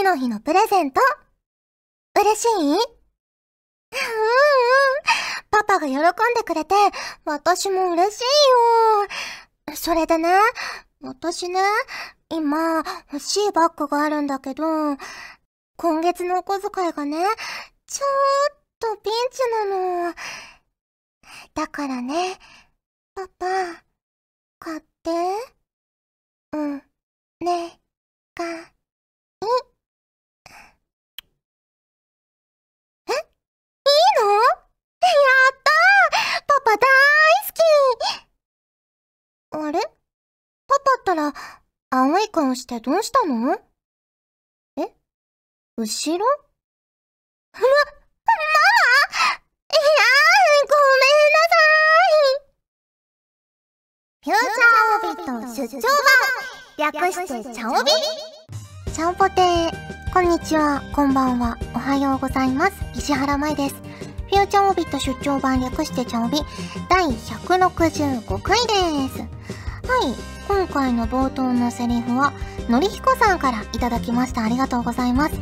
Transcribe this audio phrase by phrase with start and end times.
[0.00, 1.00] 父の日のプレゼント。
[2.18, 2.48] 嬉しい？
[2.48, 2.78] うんうん。
[5.50, 6.00] パパが喜ん
[6.34, 6.74] でくれて、
[7.26, 8.22] 私も嬉しい
[9.68, 9.76] よ。
[9.76, 10.38] それでね、
[11.02, 11.60] 私ね、
[12.30, 12.78] 今、
[13.12, 14.64] 欲しいバッグがあるんだけど、
[15.76, 17.18] 今月のお小遣いがね、
[17.86, 18.08] ちょー
[18.54, 19.66] っとピンチな
[20.08, 20.14] の。
[21.52, 22.38] だからね、
[23.14, 23.84] パパ、
[24.58, 25.10] 買って。
[26.52, 26.82] うん、
[27.40, 27.78] ね、
[28.34, 28.72] が、
[33.82, 33.86] い
[34.22, 34.38] のや
[35.52, 36.78] ったーパパ大
[37.46, 37.56] 好き
[39.66, 39.88] あれパ
[40.78, 41.32] パったら、
[41.92, 43.58] 青い顔してどうしたの？
[44.76, 44.94] え？
[45.76, 46.24] 後ろ？
[47.52, 47.66] ま、 ママ！
[49.66, 51.58] いやー、ごめんなさ
[54.22, 54.22] い。
[54.22, 55.88] フューチャーオビット出張
[56.78, 56.92] 版。
[56.92, 57.90] 略してチャオビ。
[58.92, 62.72] チャオポテーこんにちは、こんばんは、おはようございます。
[62.94, 63.74] 石原舞です。
[63.74, 66.40] フューチャーオビット出張版略してチャオビ。
[66.88, 68.72] 第165回で
[69.12, 69.18] す。
[69.18, 69.26] は
[70.06, 70.14] い、
[70.50, 72.32] 今回の冒頭のセリフは、
[72.68, 74.42] のりひこさんからいただきました。
[74.42, 75.38] ありがとうございます。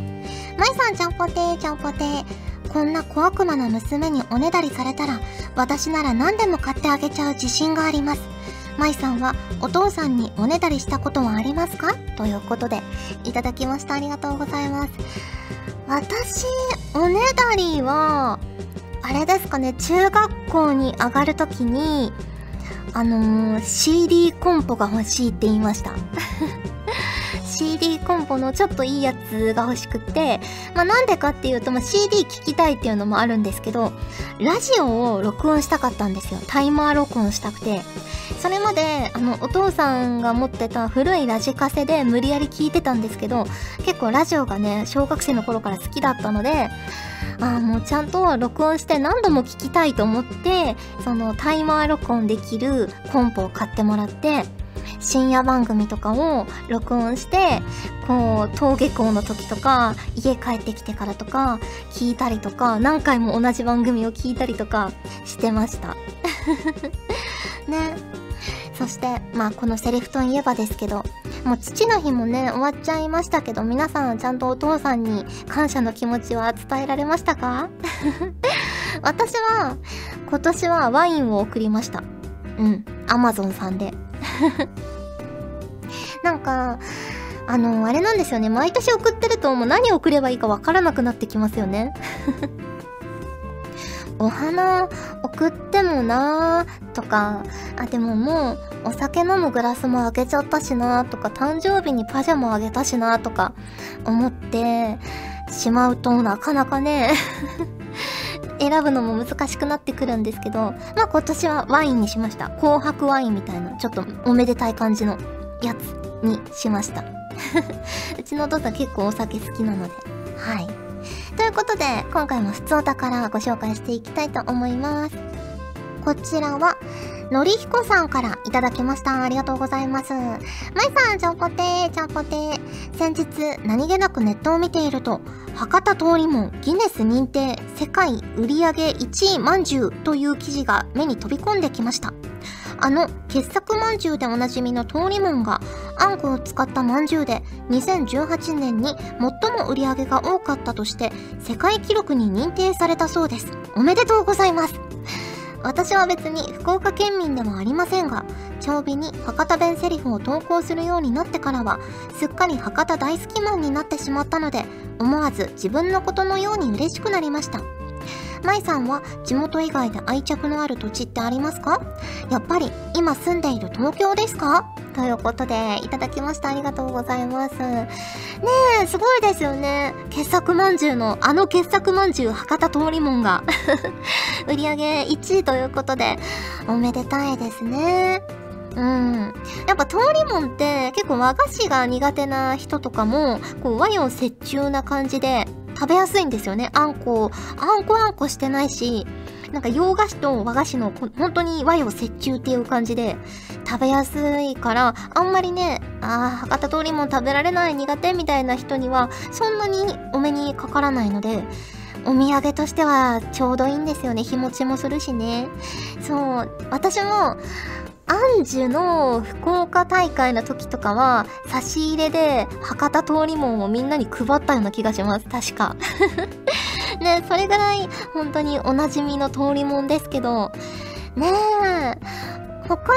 [0.58, 2.24] まいさん、ちゃんぽてー、ちゃんぽてー。
[2.68, 5.18] こんな小悪魔な娘におねだりされたら、
[5.56, 8.20] 私なら何でも買ってあげちゃう自信があります。
[8.76, 11.94] 舞さんはお父さんにおねだりしたことはありますか？
[12.18, 12.82] ということで、
[13.24, 13.94] いただきました。
[13.94, 14.90] ありがとうございます。
[15.88, 16.44] 私、
[16.94, 18.38] おねだりは、
[19.00, 22.12] あれですかね、中学校に上がるときに、
[22.92, 25.92] あのー、CD コンポが欲しいって言いました。
[27.44, 30.40] CD コンポのちょっといいやつが欲しくって、
[30.74, 33.92] まあなんでかっていうと、まあ CD 聴きたいっていうのもあるんですけど、
[34.38, 36.40] ラジオを録音したかったんですよ。
[36.46, 37.82] タイマー録音したくて。
[38.40, 43.46] それまで、あの、お父さんが持ってた古いラジカセで無理やり聞いてたんですけど、
[43.84, 46.70] 結構ラジオがね、小学生の頃から好きだったので、
[47.40, 54.44] ああ、もうちゃんと録音して何度も聞きたいと思って、そのタイマー録音できるコンポを買ってもらって、
[55.00, 57.62] 深夜番組とかを録音して、
[58.06, 61.60] こう、登下校の時とか、家帰ってきてからとか、
[61.92, 64.90] 聞いたりとか、何回も同じ番組を聞いたりとか
[65.24, 65.94] してました。
[67.68, 67.96] ね。
[68.74, 71.04] そして、まあこのセリフといえばですけど、
[71.48, 77.70] もう父の日もね、終わっちゃいましたけど、皆さんちゃんとお父さんに感謝の気持ちは伝えられましたか？
[79.00, 79.78] 私は、
[80.28, 82.02] 今年はワインを送りました。
[82.58, 83.94] うん、アマゾンさんで。
[86.22, 86.78] なんか、
[87.46, 88.50] あの、あれなんですよね。
[88.50, 91.94] 毎年送ってるともう何送ればいいかわからなくなってきますよね。
[94.18, 94.88] お花
[95.22, 97.42] 送ってもなーとか、
[97.76, 103.52] あ、でももうお酒飲むグラスもあげちゃったしなーとか、誕生日にパジャマあげたしなーとか
[104.04, 104.98] 思って
[105.50, 107.10] しまうとなかなかね
[108.60, 112.48] 選ぶのも難しくなってくるんですけど、まあ今年はワインにしました。
[112.48, 115.16] 紅白ワインみたいな、ちょっとおめでたい感じの
[115.62, 117.04] やつにしました。
[118.18, 119.92] うちの父さん結構お酒好きなので。
[120.36, 120.87] はい。
[121.36, 125.16] ということで、今回も普通お宝ご紹介していきたいと思います。
[126.04, 126.76] こちらは、
[127.30, 129.22] のりひこさんからいただきました。
[129.22, 130.12] ありがとうございます。
[130.14, 130.40] まい
[130.96, 132.60] さん、ちゃんぽてー、ちゃんぽてー。
[132.96, 135.20] 先日、何気なくネットを見ていると、
[135.54, 142.12] 博多通りもギネス認定世界売上1位まんじゅうという記事が目に飛び込んできました。
[142.80, 145.60] あの傑作まんじゅうでおなじみの通りもんが
[145.98, 148.94] あんこを使ったまんじゅうで2018年に
[149.40, 153.46] 最も売り上げが多かったとして世界記録に認定されたそうです。
[153.74, 154.74] おめでとうございます。
[155.62, 158.24] 私は別に福岡県民でもありませんが、
[158.60, 161.80] 長尾に博多弁セリフを投稿するようになってからは、
[162.16, 164.64] すっかり博多大好きマンになってしまったので、
[165.00, 167.60] 思わず自分のことのように嬉しくなりました。
[168.42, 171.80] 舞さんは地元以外で愛着のある土地ってありますか？
[172.30, 174.66] やっぱり今住んでいる東京ですか？
[174.94, 176.48] ということで、いただきました。
[176.48, 177.56] ありがとうございます。
[177.58, 177.88] ね
[178.82, 179.94] え、すごいですよね。
[180.10, 183.44] 傑作まんじゅうの、あの傑作まんじゅう博多通りもんが
[184.48, 186.18] 売り上げ1位ということで、
[186.66, 188.22] おめでたいですね。
[188.74, 189.34] うん。
[189.66, 195.46] やっぱ通りもんって結構和菓子が苦手な人とかも、こう和洋折衷な感じで
[195.78, 196.70] 食べやすいんですよね。
[196.72, 199.06] あんこ、あんこあんこしてないし、
[199.52, 203.16] なんか洋菓子と和菓子の本当に和洋折衷っていう感じで
[203.66, 211.44] 食べやすいから、あんまりね、ああ、博多通りも食べられない苦手みたいな人には、そんなにお目にかからないので、
[212.04, 214.22] お土産としてはちょうどいいんですよね。
[214.24, 215.48] 日持ちもするしね。
[216.00, 217.36] そう、私も、
[218.08, 225.26] アンジュの福岡大会の時とかは、差し入れで博多通りもんをみんなに配ったような気がします。
[225.28, 225.76] 確か。
[227.00, 230.50] ね、それぐらい本当におなじみの通りもんですけど、
[231.16, 231.32] ね
[231.64, 231.98] え、
[232.66, 232.92] 他、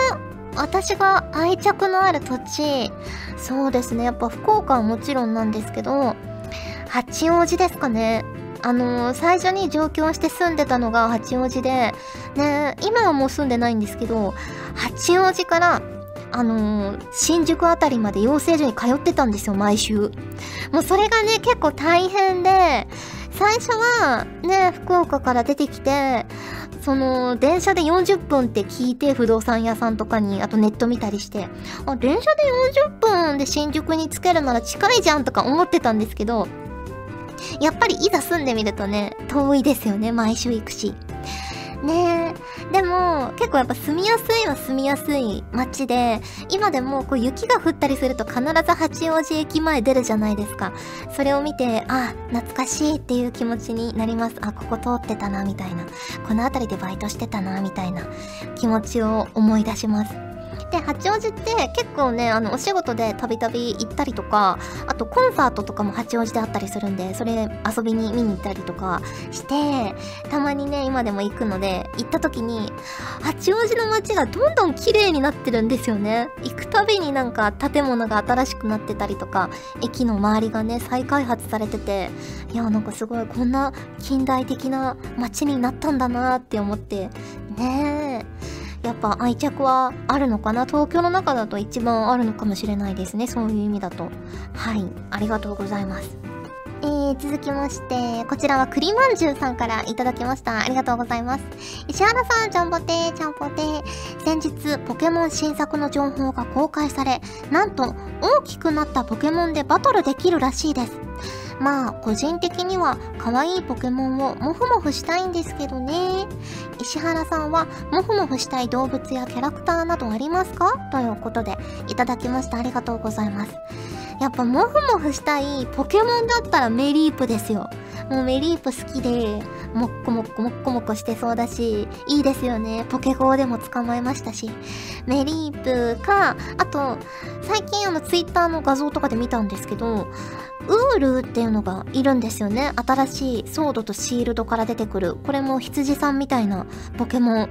[0.56, 2.92] 私が愛着のある土地、
[3.38, 6.16] そうですね、やっぱ福岡はもちろんなんですけど、
[6.88, 8.24] 八王子ですかね。
[8.64, 11.94] あのー、最初に上京して住んでたのが八王子で、
[12.36, 14.36] ね、今はもう住んでないんですけど、
[14.76, 15.82] 八王子から、
[16.32, 20.12] あのー、新宿あたりまで養成所に通ってたんですよ、毎週。
[20.72, 22.88] もうそれがね、結構大変で、
[23.32, 26.26] 最初はね、福岡から出てきて、
[26.82, 31.48] その、電車で40分って聞いて、不動産屋さんとかに、あとネット見たりして、
[31.86, 32.44] あ、電車で
[32.90, 36.48] 40分で新宿に着けるなら近いじゃんとか思ってたんですけど、
[37.60, 40.94] やっぱりいざ住んでみるとね、遠いですよね、毎週行くし。
[41.84, 42.36] ね
[42.70, 42.74] え。
[42.74, 50.74] でも、結構やっぱ住みやすいは住みやすい街で、今でもこう雪が降ったりすると必ず八王子駅前出るじゃないですか。
[51.16, 54.36] それを見て、あ、懐かしいっていう気持ちになります。
[54.42, 55.86] あ、ここ通ってたな、みたいな。
[56.28, 58.04] この辺りでバイトしてたな、みたいな
[58.56, 60.31] 気持ちを思い出します。
[60.72, 61.42] で、八王子って
[61.76, 64.58] 結構ね、あの、お仕事でたびたび行ったりとか、
[64.88, 69.02] あとコンサートとかも八王子であったりするんで、それ遊びに見に行ったりとか
[69.32, 69.94] して、
[70.30, 72.72] たまにね、今でも行くので、行った時に、
[73.22, 76.30] 八王子の街がどんどん綺麗になってるんですよね。
[76.42, 79.50] 行くたびになんか建物が新しくなってたりとか、
[79.84, 82.10] 駅の周りがね、再開発されてて、
[82.54, 87.10] いや、なんかすごいこんな近代的な街になったんだなって思って、
[87.58, 88.61] ねえ。
[88.84, 90.66] やっぱ愛着はあるのかな？
[90.66, 94.10] 東京の中だと一番あるのかもしれないですねそういう意味だと
[94.54, 96.18] はいありがとうございます
[96.84, 100.62] えー、続きまして、こちらは栗まんじゅうさんからいただきました。
[100.62, 101.44] ありがとうございます。
[101.88, 103.84] 石原さん、ジャンボテー、ジャンボテー。
[104.26, 110.94] 先日、ポケモン新作の情報が公開され、なんと、大きくなったポケモンでバトルできるらしいです。
[111.62, 116.28] まあ、個人的には可愛いポケモンをモフモフしたいんですけどね。
[116.82, 120.90] 石原さんはモフモフしたい動物やキャラクターなどありますか？
[120.92, 122.58] ということで、いただきました。
[122.58, 123.54] ありがとうございます。
[124.20, 127.70] やっぱモフモフしたいポケモンだったらメリープですよ。
[128.10, 129.42] もうメリープ好きで、
[129.74, 132.86] もっこもっこもっこもこしてそうだし、いいですよね。
[132.90, 134.52] ポケゴーでも捕まえましたし。
[135.06, 136.98] メリープか、あと、
[137.42, 140.08] 最近あのツイッターの画像とかで見たんですけど、
[140.68, 142.72] ウールっていうのがいるんですよね。
[142.76, 145.16] 新しいソードとシールドから出てくる。
[145.26, 146.66] これも羊さんみたいな
[146.98, 147.50] ポケモン。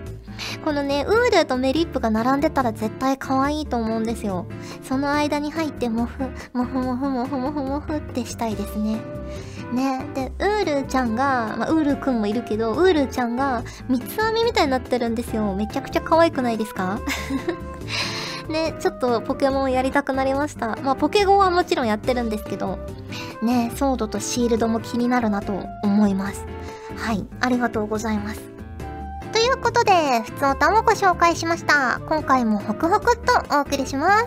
[0.65, 4.47] このね、ウールとメリップが並んでたら絶対可愛いと思うんですよ。
[4.83, 6.25] その間に入ってモフ、
[6.55, 9.01] モフモフモフモフモフってしたいですね。
[9.73, 10.05] ね。
[10.15, 15.55] で、ウールちゃんが、まあ、ウールくんもいるけど、ウールちゃんが三つ編みみたいになってるんですよ。
[15.55, 16.99] めちゃくちゃ可愛くないですか？
[18.51, 20.77] ね、ちょっとポケモンやりたくなりました。
[20.83, 22.79] まあ、ポケゴンはもちろんやってるんですけど、
[23.43, 26.45] ね、ソードとシールドも気になるなと思います。
[26.97, 28.41] はい、ありがとうございます。
[29.33, 32.01] ということで、普通おたもご紹介しました。
[32.09, 34.27] 今回もホクホクっとお送りしま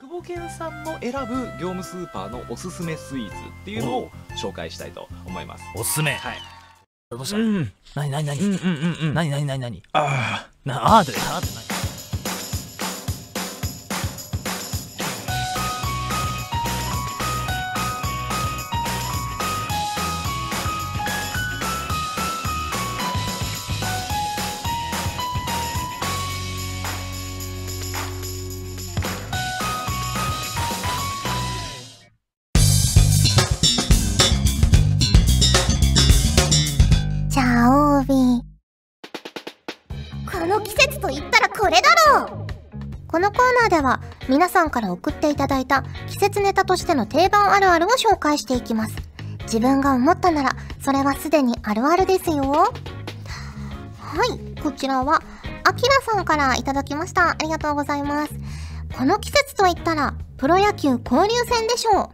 [0.00, 5.64] 久保健さんの選ぶ業務スーパーのおすすめスイーツっていうのを紹介したいと思います。
[5.74, 6.53] おすすめはい。
[7.16, 7.72] どうした、うん。
[7.94, 9.14] なになになにうんうんうんうん。
[9.14, 11.73] なになになになにあなあーであーって何
[44.64, 48.96] さんから送っていただいた季節ネタとしての定番あるあるを紹介していきます。
[49.42, 52.40] 自分が思ったならそれはすでにあるあるですよ。
[52.40, 52.72] は
[54.24, 55.22] い、こちらは
[55.64, 57.32] あきらさんからいただきました。
[57.32, 58.32] ありがとうございます。
[58.96, 62.08] この季節と言ったらプロ野球交流戦でしょう。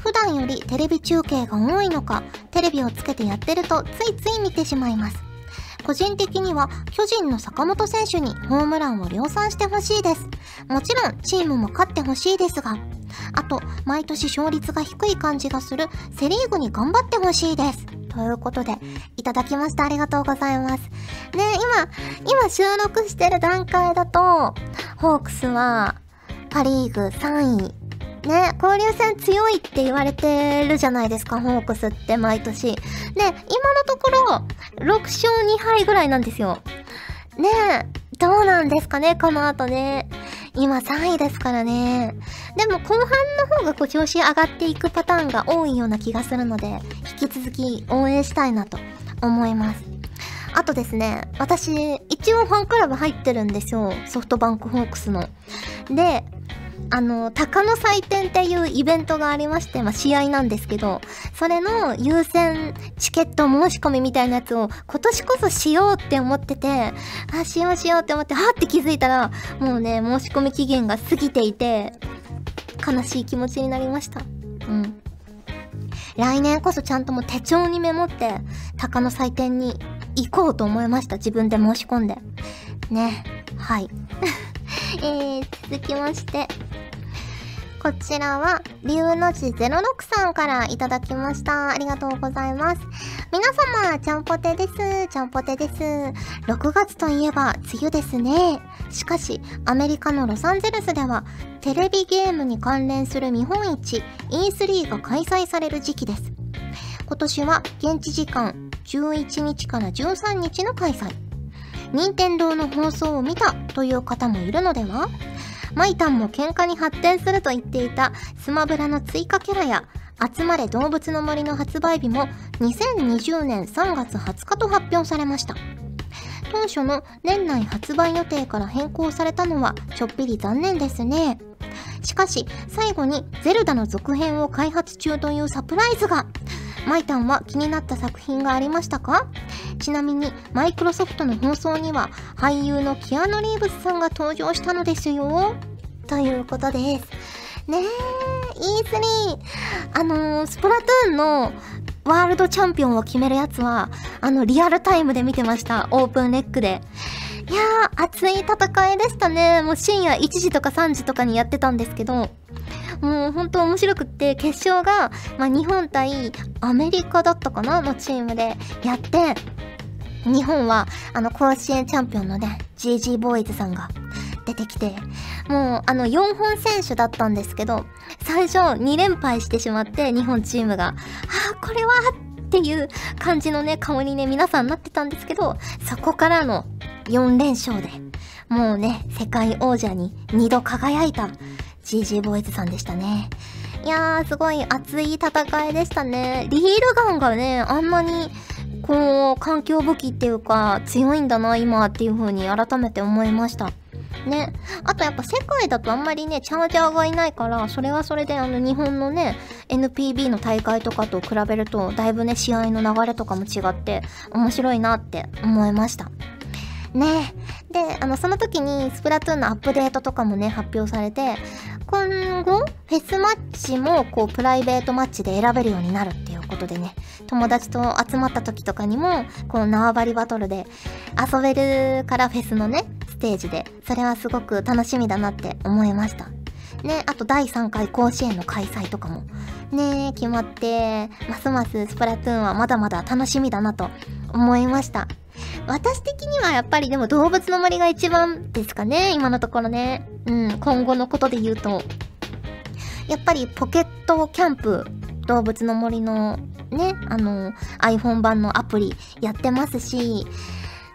[0.00, 2.22] 普段よりテレビ中継が多いのか、
[2.52, 5.31] テレビをつけてやってるとついつい見てしまいます。
[5.84, 10.28] 個人的には巨人の坂本選手にホームランを量産してほしいです。
[10.68, 12.76] もちろんチームも勝ってほしいですが、
[13.34, 15.86] あと、毎年勝率が低い感じがする
[16.16, 17.86] セリーグに頑張ってほしいです。
[18.08, 18.76] ということで、
[19.16, 19.84] いただきました。
[19.84, 20.82] ありがとうございます。
[21.36, 21.54] ね
[22.20, 24.54] 今、今収録してる段階だと、
[24.98, 25.96] ホークスは
[26.50, 27.81] パリーグ3位
[28.24, 32.74] ね、交流戦強いって言われてるじゃないですか、ホークスって毎年。
[32.74, 32.78] で、
[33.16, 33.36] 今の
[33.86, 36.58] ところ、6勝2敗ぐらいなんですよ。
[37.36, 37.86] ねえ、
[38.18, 40.08] どうなんですかね、この後ね。
[40.54, 42.14] 今3位ですからね。
[42.56, 43.08] でも後半
[43.48, 46.80] の方がこう調子上がっていくパターンが多いような気がするので、
[47.20, 48.78] 引き続き応援したいなと
[49.22, 49.82] 思います。
[50.54, 53.92] あとですね、私、一応ファンクラブ入ってるんですよ。
[54.06, 55.26] ソフトバンクホークスの。
[55.88, 56.24] で、
[56.90, 61.00] あの、鷹の祭典っていうイベントがありまして、まあ、試合なんですけど、
[61.34, 66.92] それの優先チケット申し込みみたいなやつを今年こそしようって思ってて、
[67.32, 71.92] あ、しようしようって思って、はって気づいたら、もうね、申し込み期限が過ぎていて、
[72.86, 74.20] 悲しい気持ちになりました。
[74.20, 75.02] うん。
[76.16, 78.34] 来年こそちゃんともう手帳にメモって、
[78.76, 79.78] 鷹の祭典に
[80.16, 81.16] 行こうと思いました。
[81.16, 82.18] 自分で申し込んで。
[82.90, 83.24] ね。
[83.56, 83.88] はい。
[85.02, 86.48] えー、続きまして。
[87.82, 91.70] こちらは、龍の字06さんからいただきました。
[91.70, 92.80] ありがとうございます。
[93.32, 93.48] 皆
[93.88, 94.74] 様、ちゃんぽてです。
[95.10, 95.82] ちゃんぽてです。
[96.46, 98.60] 6月といえば、梅雨ですね。
[98.88, 101.24] しかし、アメリカのロサンゼルスでは、
[101.60, 106.22] テレビゲームに関連する見本市 E3 が開催される時期です。
[107.04, 111.12] 今年は現地時間11日から13日の開催。
[111.92, 115.08] 任天堂の放送を見たという方もいるのでは？
[115.74, 119.84] マイタンも喧嘩に発展すると言っていたスマブラの追加キャラや
[120.36, 122.28] 集まれ動物の森の発売日も
[122.60, 125.54] 2020年3月20日と発表されました。
[126.52, 131.38] 当初の年内発売予定から変更されたのはちょっぴり残念ですね。
[132.02, 136.26] しかし、最後にゼルダの続編を開発中というサプライズが。
[136.86, 139.26] マイタンは気になった作品がありましたか？
[139.78, 145.54] ちなみに、マイクロソフトの放送には俳優のキアヌ・リーブスさんが登場したのですよ。
[146.06, 147.04] ということです。
[147.68, 147.84] ねえ、
[148.58, 149.38] E3。
[149.94, 151.52] あのー、スプラトゥーンの
[152.04, 153.88] ワールドチャンピオンを決めるやつは、
[154.20, 155.86] あの、リアルタイムで見てました。
[155.92, 156.80] オープンレックで。
[157.48, 159.62] いやー、熱い戦いでしたね。
[159.62, 162.30] もう深夜1時とか3時とかにやってたんですけど、
[163.02, 168.56] もう本当面白くって、決勝が、まあ、日本対アメリカだったかなのチームで。
[168.82, 169.34] やって、
[170.24, 173.88] 日本は、あの、甲子園チャンピオンのね、GG ボーイズさんが
[174.46, 174.94] 出てきて、
[175.48, 177.86] もう、あの、4本選手だったんですけど、
[178.20, 181.92] 最初2連敗してしまって、日本チームが、あー、これは
[182.44, 186.66] っていう感じのね、顔にね、皆さんなってたんですけど、そこからの
[187.06, 187.88] 4連勝で、
[188.48, 191.30] もうね、世界王者に2度輝いた。
[191.84, 193.28] GG ボーイズさんでしたね。
[193.84, 196.46] いやー、すごい熱い戦いでしたね。
[196.50, 198.30] リールガンがね、あんなに、
[198.82, 203.72] こう、環境武器っていうか、強いんだな、今っていう風に改めて思いました。
[204.26, 204.52] ね。
[204.84, 209.36] あとやっぱ世界だとあんまりね、チャージャーがいないから、それはそれであの日本のね、
[209.68, 216.10] NPB の大会とかと比べると、だいぶね、試合の流れとかも違って、面白いなって思いました。
[216.94, 217.34] ね
[217.70, 221.36] で、あの、その時にスプラトゥーンのアップデートとかもね、発表されて、
[221.92, 226.94] 今後、フェスマッチも、こう、プライベートマッチで選べるようになるっていうことでね、
[227.26, 230.66] 友達と集まった時とかにも、この縄張りバトルで
[231.20, 236.28] 遊べるからフェスのね、ステージで、それはすごく楽しみだなって思いました。
[236.82, 239.24] ね、あと第3回甲子園の開催とかも、
[239.70, 243.90] ね、決まって、ますますスプラトゥーンはまだまだ楽しみだなと
[244.32, 245.08] 思いました。
[245.66, 250.08] 私的にはやっぱりでも動物の森が一番ですかね、今のところね。
[250.26, 251.82] うん、今後のことで言うと。
[253.08, 254.84] やっぱりポケットキャンプ、
[255.26, 256.38] 動物の森の
[256.70, 260.26] ね、あの、iPhone 版のアプリやってますし、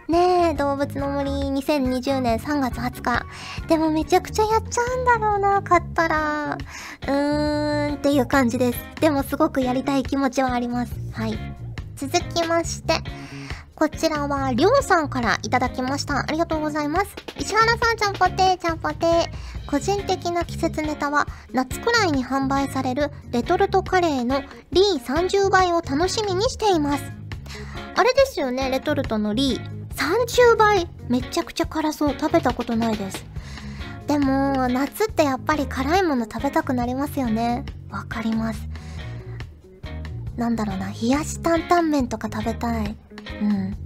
[0.08, 3.25] ねえ、動物の森2020年3月20日。
[3.67, 6.58] でもめちゃくちゃやっちゃうんだろうな、買ったら。
[7.08, 8.79] うーんっていう感じです。
[9.01, 10.94] でもすごくやりたい気持ちはあります。
[11.12, 11.38] はい。
[11.98, 12.94] 続きまして、
[13.77, 16.22] こちらは、りょうさんからいただきました。
[16.22, 17.15] ありがとうございます。
[17.38, 19.29] 石原さん、ちゃんぽてー、ちゃんぽてー。
[19.69, 24.41] 個人的な季節ネタは、夏くらいに販売されるレトルトカレーの
[24.72, 27.03] リー30倍を楽しみにしています。
[27.96, 29.69] あれですよね、レトルトのリー。
[29.93, 32.15] 30倍めちゃくちゃ辛そう。
[32.19, 33.24] 食べたことないです。
[34.07, 37.63] でも、夏ってやっぱり辛いもの食べたくなりますよね。
[37.91, 38.67] わかります。
[40.36, 42.98] なんだろうな、冷やし担々麺とか食べたい。
[43.41, 43.77] うん。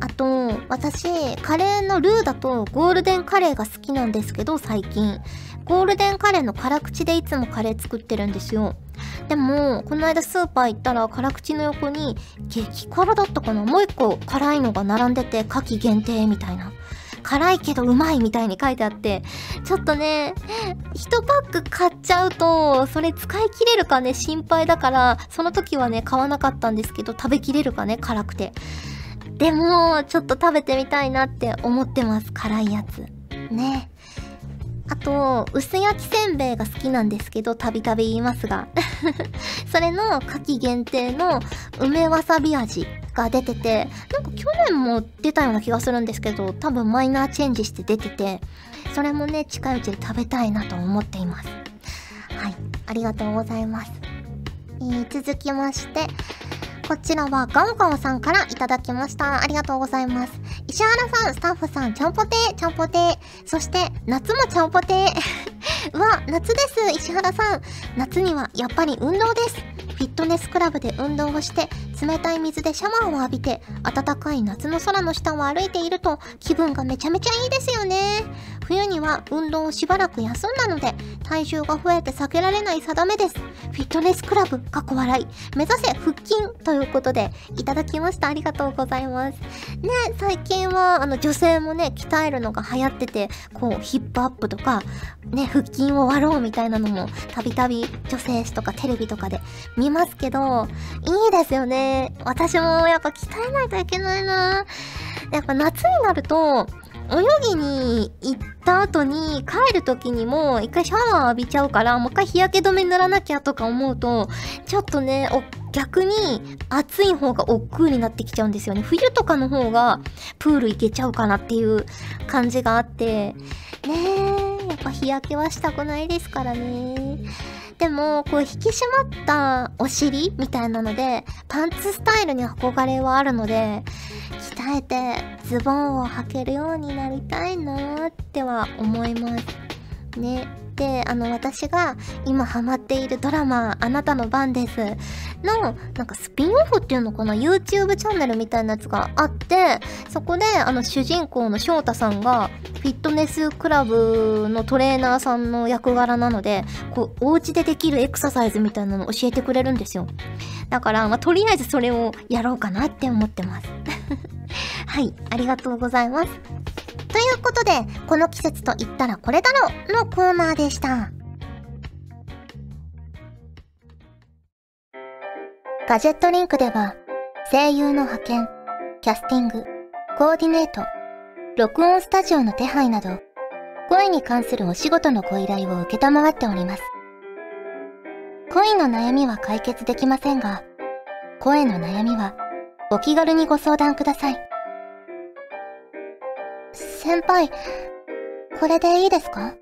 [0.00, 5.20] あと、私、カレーのルーだとゴールデンカレーが好きなんですけど、最近。
[5.64, 8.76] ゴールデンカレーの辛口でいつもカレー作ってるんですよ。
[9.28, 12.16] でも、この間スーパー行ったら辛口の横に、
[12.46, 16.72] 激辛だったかなもう一個辛いのが並んでて、夏季限定みたいな
[17.28, 19.22] 辛いけどうまいみたいに書いてあって、
[19.62, 20.32] ちょっとね、
[20.94, 28.54] 1パック買っちゃうと、それ使い切れるかね、心配だから、その時はね、買わなかったんですけど、食べきれるかね、辛くて。
[29.34, 33.04] でも、ちょっと食べてみたいなって思ってます、辛いやつ。
[33.52, 33.90] ね。
[34.88, 38.68] あと、薄焼きせんべいが好きなんですけど、たびたび言いますが。
[39.70, 41.40] それの夏季限定の
[41.78, 42.86] 梅わさび味
[43.18, 48.40] が出てて、なんか去年も出たような気がするんですけど、多分マイナーチェンジして出てて、
[48.94, 51.48] それもね、近いうちに食べたいなと思っています。
[51.48, 52.54] はい。
[52.86, 53.92] ありがとうございます。
[54.80, 56.06] えー続きまして、
[56.88, 59.42] こちらはガオガオさんからいただきました。
[59.42, 60.32] ありがとうございます。
[60.68, 63.18] 石原さん、スタッフさん、ちゃんぽてー、ちゃんぽてー。
[63.44, 65.96] そして、夏もちゃんぽてー。
[65.96, 67.62] う わ、夏です、石原さん。
[67.96, 69.56] 夏にはやっぱり運動です。
[69.96, 71.68] フィットネスクラブで運動をして、
[72.00, 78.24] 冷たい水でシャワーを浴びて、暖かい夏の空の下を歩いていると、気分がめちゃめちゃいいですよね。
[78.68, 80.94] 冬には運動をしばらく休んだので、
[81.24, 83.34] 体重が増えて避けられない定めです。
[83.38, 85.26] フィットネスクラブ、過去笑い。
[85.56, 86.34] 目指せ腹筋
[86.64, 88.28] ということで、いただきました。
[88.28, 89.38] ありがとうございます。
[89.40, 94.82] ね、最近は、あの、女性もね、鍛えるのが流行ってて、こう、ヒップアップとか、
[95.30, 99.40] ね、腹筋を割ろうみたいなのも、たびたび女性誌とかテレビとかで
[99.78, 100.68] 見ますけど、
[101.06, 102.12] いいですよね。
[102.22, 104.66] 私もやっぱ鍛えないといけないな
[105.32, 106.66] やっぱ夏になると、
[107.10, 114.28] 泳ぎに行った後に帰る時にも一回シャワー浴びちゃうからもう一回日焼け止め塗らなきゃとか思うと
[114.66, 115.28] ちょっとね
[115.72, 116.12] 逆に
[116.68, 118.82] 暑い方が億劫になってきちゃうんですよね。
[118.82, 120.00] 冬とかの方が
[120.38, 121.86] プール行けちゃうかなっていう
[122.26, 123.34] 感じがあって。
[123.86, 123.94] ね
[124.64, 127.18] えやっぱ日焼けはしたくないですからね。
[127.78, 133.82] でもこう引き締まったお尻みたいなのでパンツスタイルに憧れはあるので
[134.56, 140.18] 鍛えてズボンを履けるようになりたいなーっては思います。
[140.18, 140.67] ね。
[140.78, 144.78] で、あの、私が今ハマっているドラマ、あなたの番です
[145.42, 152.48] の、なんかスピンオフっていうのかな ?YouTube チャンネルみたいなやつがあって、そこで、あの、主人公の翔太さんが、
[152.80, 156.64] フィットネスクラブのトレーナーさんの役柄なので、
[156.94, 160.06] こう、お家でできるエクササイズみたいなのを教えてくれるんですよ。
[160.70, 163.68] だから、まあ、とりあえずそれをやろうかなって思ってます。
[164.86, 166.28] はい、ありがとうございます。
[167.08, 167.72] ということで、
[168.06, 171.10] この季節と言ったらこれだろうのコーナーでした。
[175.88, 176.94] ガジェットリンクでは、
[177.50, 178.48] 声優の派遣、
[179.00, 179.64] キャスティング、
[180.18, 180.82] コーディネート、
[181.56, 183.18] 録音スタジオの手配など、
[183.88, 186.82] 声に関するお仕事のご依頼を受けたまわっております。
[188.52, 190.62] 恋の悩みは解決できませんが、
[191.40, 192.34] 声の悩みは
[192.90, 194.47] お気軽にご相談ください。
[197.08, 197.48] 先輩、
[198.60, 199.54] これでいいですか？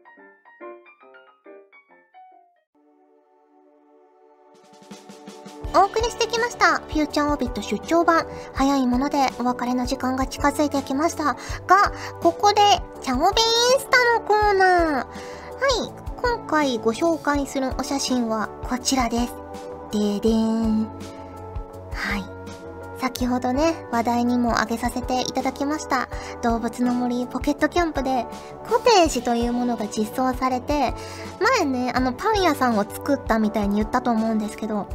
[5.73, 6.79] お送りしてきました。
[6.79, 8.27] フューチャーオービット出張版。
[8.53, 11.23] 早いものでお別れの時間が近づいてきました。
[11.25, 11.37] が、
[12.21, 12.57] ここで、
[13.01, 13.31] チャオビイン
[13.79, 15.07] スタのコーナー。
[15.07, 19.35] はい、今回ご紹介するお写真はこちらです。
[19.93, 20.87] ででーん。
[21.95, 22.36] はい。
[23.07, 26.09] 先ほどね、話題にも挙げさせていただきました。
[26.43, 28.27] 動物の森ポケットキャンプで、
[28.69, 30.93] コテージというものが実装されて、
[31.61, 34.89] 前ね、あのパン屋さんを作ったみたいに言ったと思うんですけど、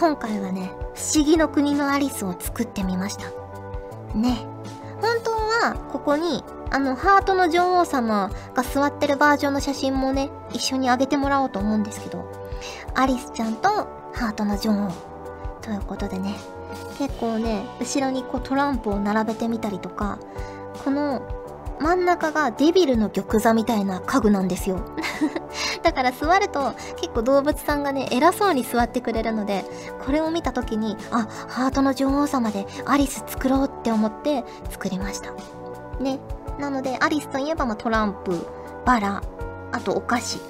[0.00, 3.26] 今回はね、不思議の国のアリスを作ってみました。
[4.14, 4.38] ね。
[5.02, 12.24] 本当は、ここに、あの、ハートの女王様が座ってるバージョンの写真もね、一緒にあげてもらおうと思うんですけど、
[12.94, 13.68] アリスちゃんと
[14.14, 15.18] ハートの女王。
[15.60, 16.34] ということでね、
[16.98, 20.18] 結構ね、後ろにこうトランプを並べてみたりとか、
[20.84, 21.22] この
[21.80, 24.80] 真ん中がデビルの玉座みたいな家具なんですよ。
[25.82, 29.64] だから座ると結構動物さんがね、偉そうに座ってくれるので、
[30.04, 35.32] これを見た時に、あ、ハートの女王様でアリス作ろうって思って作りました。
[36.00, 36.18] ね。
[36.58, 38.46] なので、アリスといえばまトランプ、
[38.84, 39.22] バラ、
[39.70, 40.40] あとお菓子、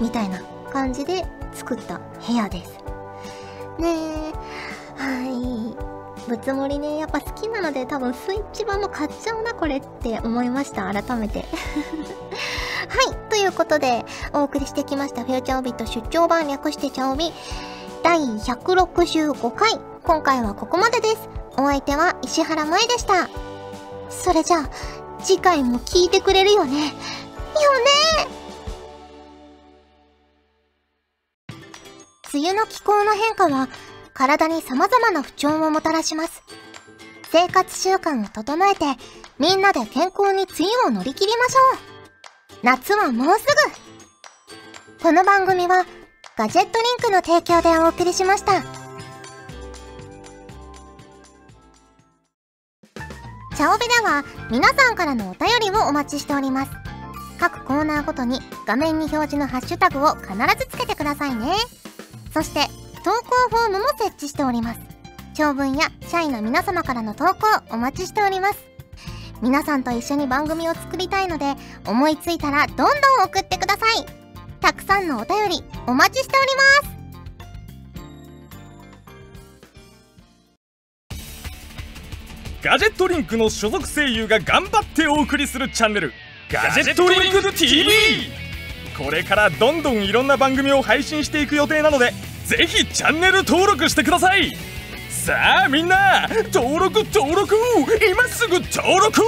[0.00, 0.40] みたいな
[0.72, 2.78] 感じで作った部屋です。
[3.78, 4.45] ねえ。
[4.96, 6.28] はい。
[6.28, 10.92] ぶつもりね、やっぱ好きなので多分スイッチ版も買っちゃうな、これって思いました。
[10.92, 11.44] 改めて。
[12.88, 13.30] はい。
[13.30, 17.32] ということで、お送りしてきましたフューチャーオビット出張版略してチャオビ
[18.02, 19.78] 第165回。
[20.02, 21.28] 今回はここまでです。
[21.58, 23.28] お相手は石原舞でした。
[24.08, 24.70] それじゃあ、
[25.22, 26.92] 次回も聞いてくれるよね。
[27.62, 28.28] よね
[32.32, 33.68] 梅雨の気候の変化は
[34.16, 36.42] 体に様々な不調をもたらします。
[37.30, 38.80] 生活習慣を整えて
[39.38, 42.58] みんなで健康に梅雨を乗り切りましょう。
[42.62, 43.44] 夏はもうす
[44.96, 45.02] ぐ。
[45.02, 45.84] この番組は
[46.38, 48.62] ガジェットリンクの提供でお送りしました。
[53.54, 56.72] チャオベでは皆さんからのお便りをお待ちしております。
[57.38, 61.52] 各コーナーごとに画面に表示のハッシュタグを必ずつけてくださいね。
[62.32, 64.80] そして投稿フォームも設置しております。
[65.32, 68.58] 長文や社員の皆様からの投稿お待ちしております。
[69.40, 71.54] 皆さんと一緒に番組を作りたいので
[71.86, 72.88] 思いついたらどんどん
[73.26, 74.04] 送ってください。
[74.60, 76.96] たくさんのお便りお待ちしております。
[82.64, 86.12] ガジェットリンクの所属声優が頑張ってお送りするチャンネル
[86.50, 87.88] ガジェットリンク TV
[88.98, 92.12] これからどんどんいろんな番組を配信していく予定なので
[92.46, 94.56] ぜひチャンネル登録してください。
[95.10, 97.56] さあみんな登録登録。
[98.08, 99.20] 今すぐ登録